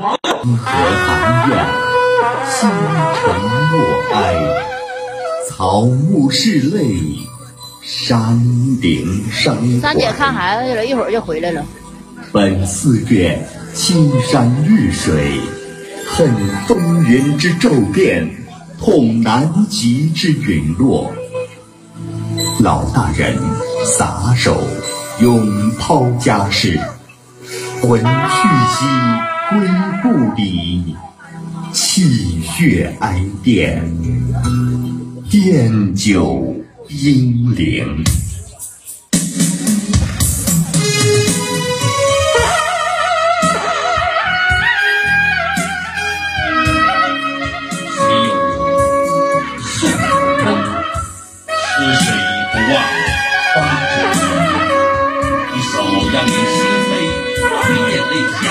[0.00, 1.66] 河寒怨，
[2.48, 3.22] 星辰
[3.70, 4.34] 落哀，
[5.46, 7.18] 草木拭泪，
[7.82, 8.40] 山
[8.80, 9.80] 顶生辉。
[9.80, 11.62] 三姐看孩子去了，一会儿就回来了。
[12.32, 15.38] 本寺院青山绿水，
[16.08, 16.34] 恨
[16.66, 18.26] 风云之骤变，
[18.80, 21.12] 痛南极之陨落。
[22.60, 23.36] 老大人
[23.84, 24.62] 撒手，
[25.20, 26.80] 永抛家事，
[27.82, 28.86] 魂去兮
[29.50, 29.58] 归
[30.00, 30.06] 故
[30.36, 30.94] 里，
[31.72, 33.82] 气血哀殿，
[35.28, 36.54] 奠酒
[36.88, 38.04] 英灵。
[47.92, 48.30] 只有
[49.58, 49.98] 宿不
[50.44, 50.46] 空，
[51.48, 51.58] 吃
[51.98, 52.06] 水
[52.52, 52.74] 不忘
[53.52, 53.58] 花
[53.90, 54.22] 之意。
[55.56, 55.74] 一首
[56.12, 56.56] 让人心
[56.86, 56.90] 扉、
[57.66, 58.44] 流眼泪下，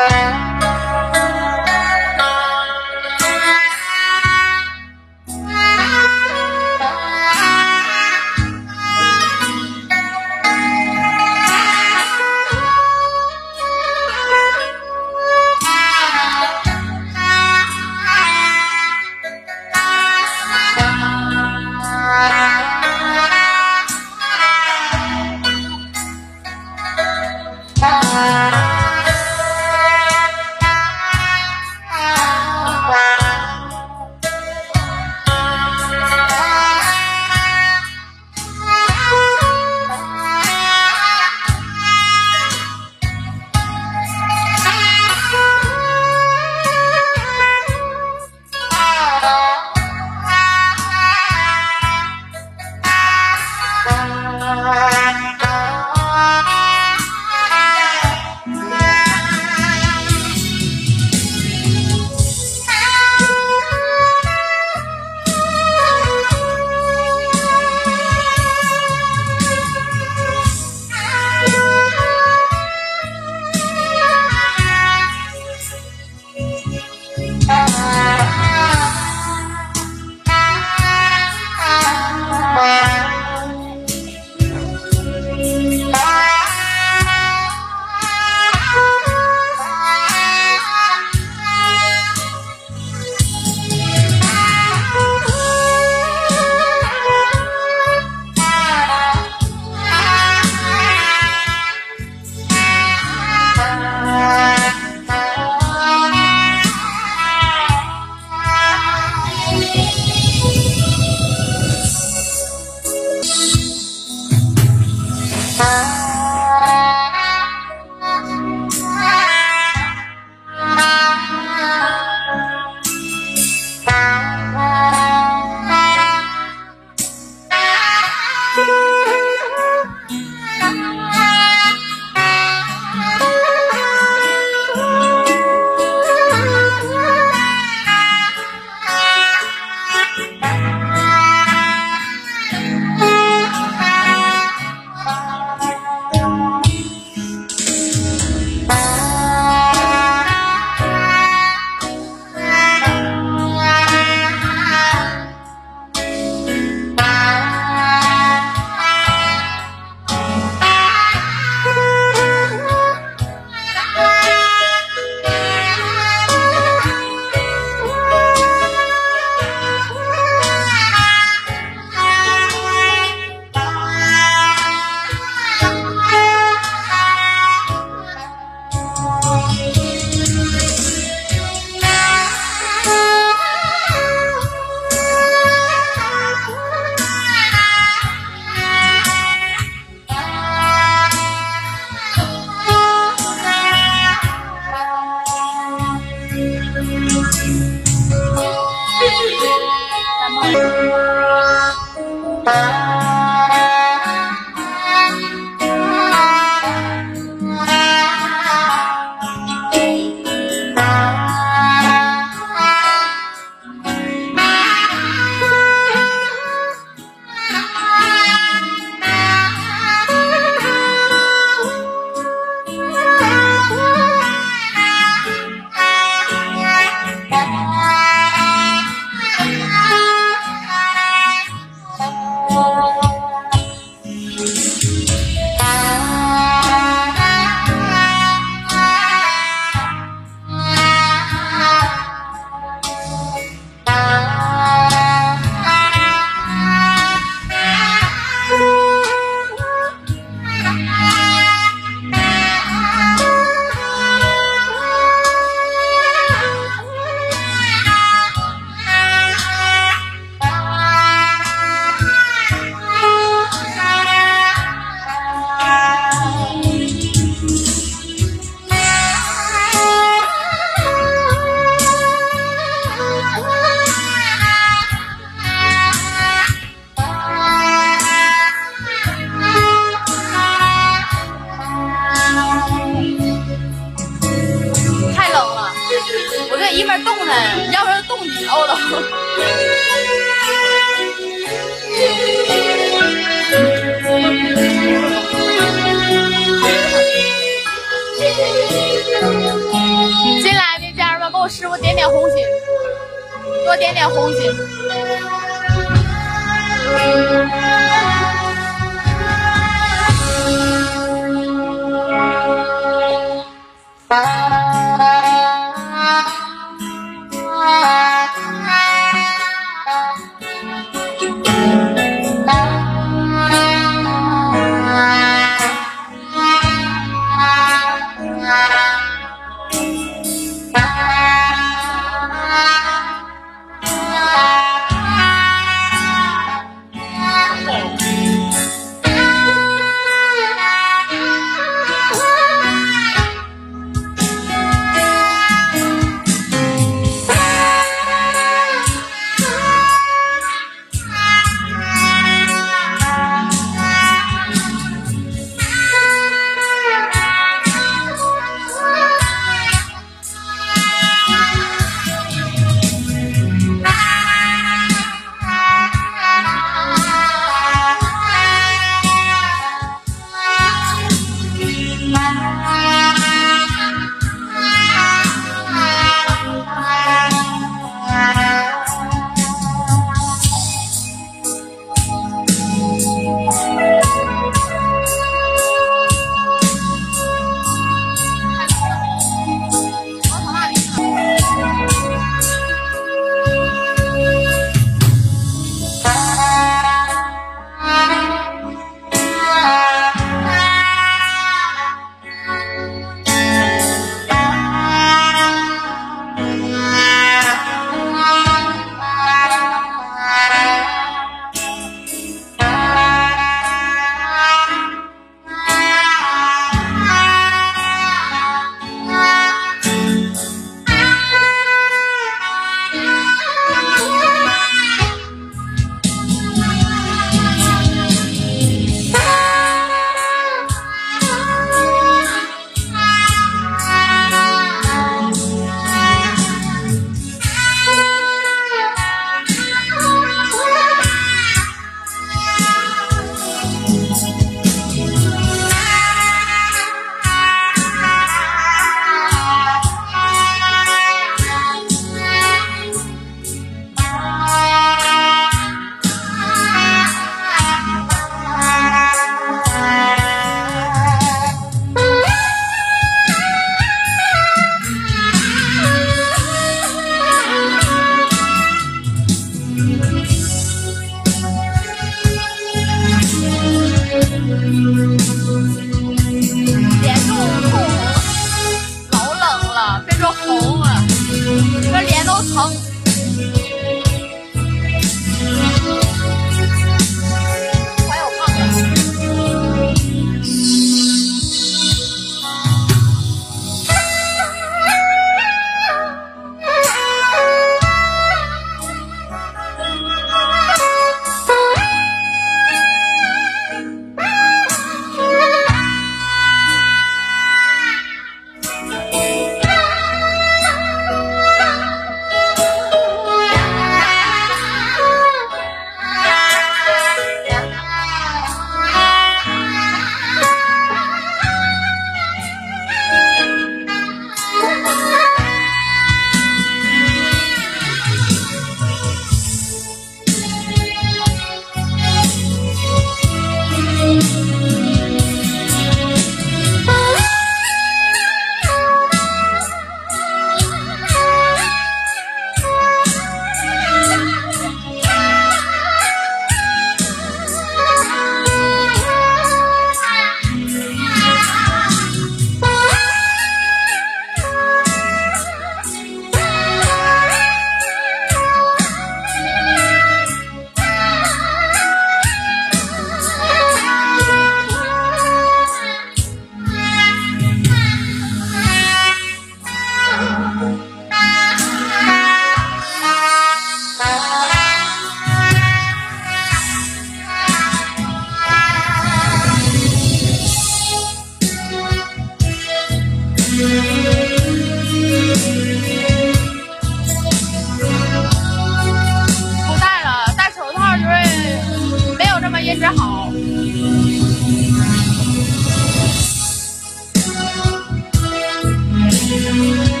[599.31, 600.00] You.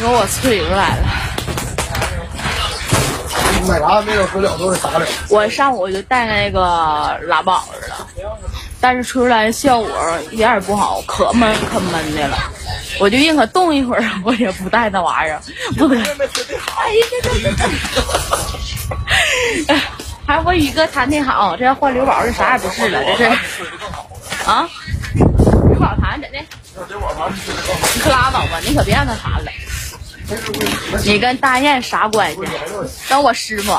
[0.00, 1.08] 给我吹出来了。
[3.66, 5.06] 买啥没有喝了都是傻脸。
[5.28, 8.08] 我上午就带那个拉宝儿了，
[8.80, 9.90] 但是吹出来的效果
[10.30, 12.38] 一点也不好，可闷可闷的了。
[12.98, 15.40] 我就宁可冻一会儿，我也不带那玩意儿，
[15.76, 15.96] 不得。
[15.96, 16.12] 哎呀，
[17.22, 17.52] 这这
[19.66, 19.74] 这！
[20.26, 23.30] 还我宇哥弹的好，这要换刘宝就啥也不是了，这是。
[24.46, 24.68] 啊？
[25.14, 26.38] 刘宝弹怎的？
[27.94, 29.50] 你可拉倒吧，你可别让他弹了。
[31.04, 32.38] 你跟大雁啥关系？
[33.08, 33.72] 等我师傅。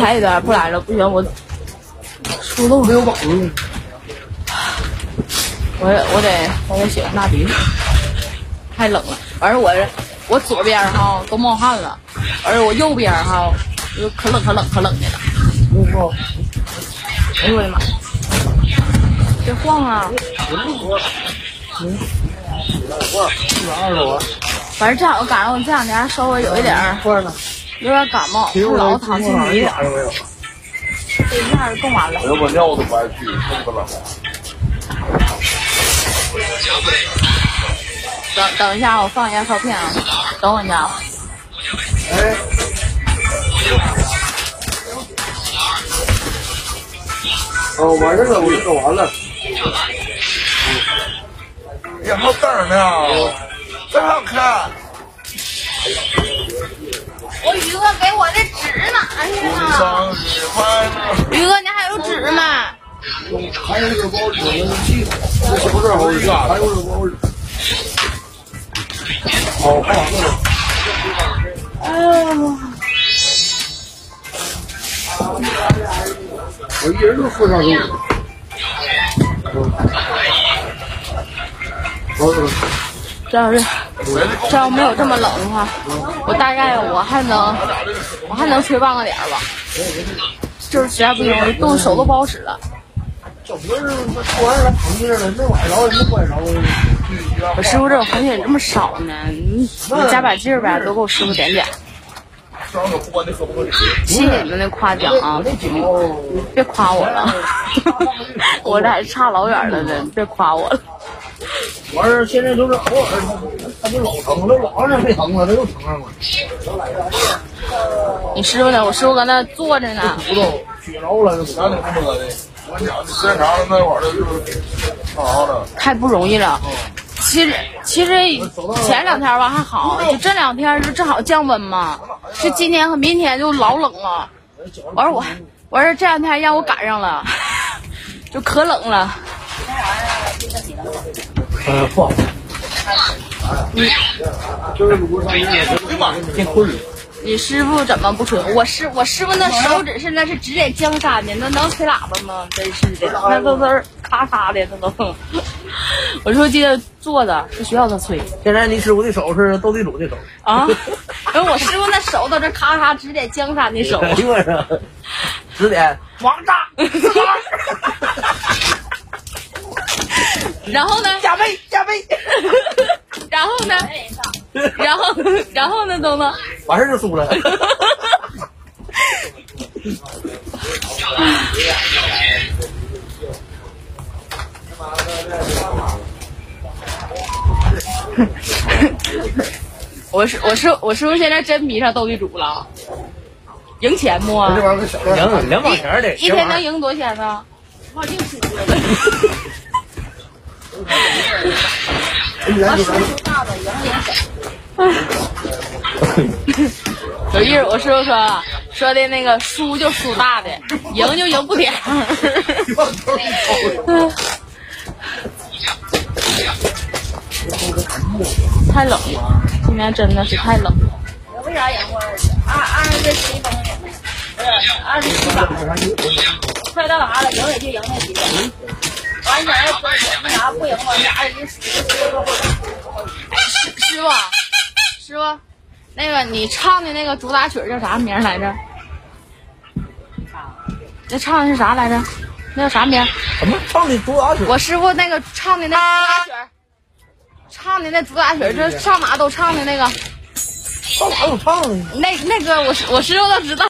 [0.00, 1.22] 还有点不来了，不行，我
[2.42, 3.50] 出漏没有网络。
[5.80, 7.52] 我我得我得洗个大鼻涕，
[8.76, 9.18] 太冷了。
[9.40, 9.72] 完事我
[10.28, 11.98] 我左边哈都冒汗了，
[12.44, 13.52] 而我右边哈
[13.96, 15.18] 就可冷可冷可冷的了。
[17.42, 17.78] 哎呦我的妈！
[19.44, 20.10] 别晃啊！
[21.80, 21.98] 嗯，
[22.68, 24.22] 一百二十多。
[24.76, 26.98] 反正正好赶上我这两天稍微有一点儿
[27.80, 29.72] 有点感冒，不老躺进去一点。
[31.30, 32.20] 这一下就冻完了。
[32.24, 33.24] 我我尿都不爱去，
[33.64, 33.86] 这么冷。
[38.34, 39.92] 等等一下，我放一下照片啊，
[40.40, 40.90] 等我一下。
[42.12, 42.34] 哎。
[47.78, 49.10] 哦，完事了，我做完了。
[52.04, 52.76] 也好灯呢，
[53.90, 54.70] 真好看。
[57.46, 59.48] 我宇哥给我的纸哪去了？
[59.78, 60.96] 生日快乐！
[61.32, 62.42] 宇哥，你还有纸吗？
[63.66, 67.10] 还有这个报纸，这小事好几还有这个报纸。
[69.62, 69.88] 好，好，
[71.82, 71.88] 哎
[72.24, 72.34] 呀！
[76.82, 77.68] 我一人都付上酒。
[83.30, 83.60] 这要是
[84.50, 85.66] 这要没有这么冷的话，
[86.26, 87.56] 我大概我还能
[88.28, 89.40] 我还能吹半个点吧。
[90.70, 92.58] 就是实在不行，我冻手都不好使了。
[93.44, 96.34] 整个是突然来疼劲了，没崴着也没崴着。
[97.56, 101.64] 我师傅这红血这么少呢，你你加把劲儿呗，多给我师傅点点。
[104.06, 105.42] 谢谢你们的夸奖啊！
[106.54, 107.34] 别夸我了，
[108.64, 110.80] 我这还差老远了呢，别夸我了。
[111.94, 113.38] 完事儿现在都是偶尔疼，
[113.82, 116.06] 他就老疼，了老长时间没疼了，他又疼上了。
[118.34, 118.84] 你师傅呢？
[118.84, 120.16] 我师傅搁那坐着呢。
[120.28, 120.42] 骨头
[120.84, 122.26] 血着了，这咋的那么的？
[122.66, 124.24] 我讲时间长了那会儿就是
[125.14, 125.66] 好了。
[125.76, 126.60] 太不容易了。
[127.20, 127.54] 其实
[127.84, 128.12] 其实
[128.84, 132.00] 前两天吧还好，就这两天就正好降温嘛。
[132.42, 134.28] 就今天和明天就老冷了。
[134.94, 135.24] 完事我
[135.70, 137.22] 完事这两天让我赶上了，
[138.32, 139.14] 就可冷了。
[141.66, 142.12] 呃，不好。
[143.72, 143.88] 你
[144.76, 145.30] 就是如果说
[147.22, 148.38] 你师傅怎么不吹？
[148.54, 152.46] 我师我师傅那手指是那是指点江山的，那能吹喇叭吗？
[152.50, 155.14] 真是的，那都是咔咔的，那都。
[156.22, 158.20] 我说今天坐着是学校他吹。
[158.42, 160.66] 现在你师傅的手是斗地主的手啊？
[161.34, 164.02] 因为我师傅那手都是咔咔指点江山的手。
[165.56, 166.68] 指点王炸。
[170.66, 171.08] 然后呢？
[171.20, 172.04] 加倍加倍。
[173.30, 173.74] 然后呢？
[174.76, 175.14] 然后
[175.52, 175.98] 然后呢？
[176.00, 176.32] 东东。
[176.66, 177.28] 完事就输了。
[190.10, 192.66] 我是我是我是不是现在真迷上斗地主了？
[193.80, 194.32] 赢钱不？
[194.32, 196.14] 赢两毛钱的。
[196.16, 197.44] 一天能赢多少钱呢？
[197.94, 198.04] 我
[202.46, 203.00] 净输了。
[207.32, 210.50] 有意思，我师傅说说的那个输就输大的，
[210.94, 211.72] 赢就赢不点
[218.72, 221.00] 太冷了，今天真的是太冷了。
[221.44, 222.00] 为啥赢过
[222.46, 223.52] 二二十七分？
[224.86, 225.46] 二十七把，
[226.72, 227.30] 快到啥了？
[227.32, 228.20] 赢也就赢那几个。
[229.26, 229.52] 完你那
[230.22, 231.60] 那啥不赢我俩人输。
[231.62, 231.72] 师
[233.76, 234.08] 师傅，
[235.00, 235.38] 师傅，
[235.94, 238.54] 那个你唱的那个主打曲叫啥名来着？
[241.10, 242.02] 那唱的是啥来着？
[242.54, 243.04] 那叫啥名？
[243.38, 244.44] 什么唱的主打曲？
[244.44, 246.32] 我师傅那个唱的那主打曲，
[247.50, 249.90] 唱的那主打曲，就上哪都唱的那个。
[250.82, 251.68] 上哪都唱的。
[251.98, 253.62] 那那个我我师傅都知道。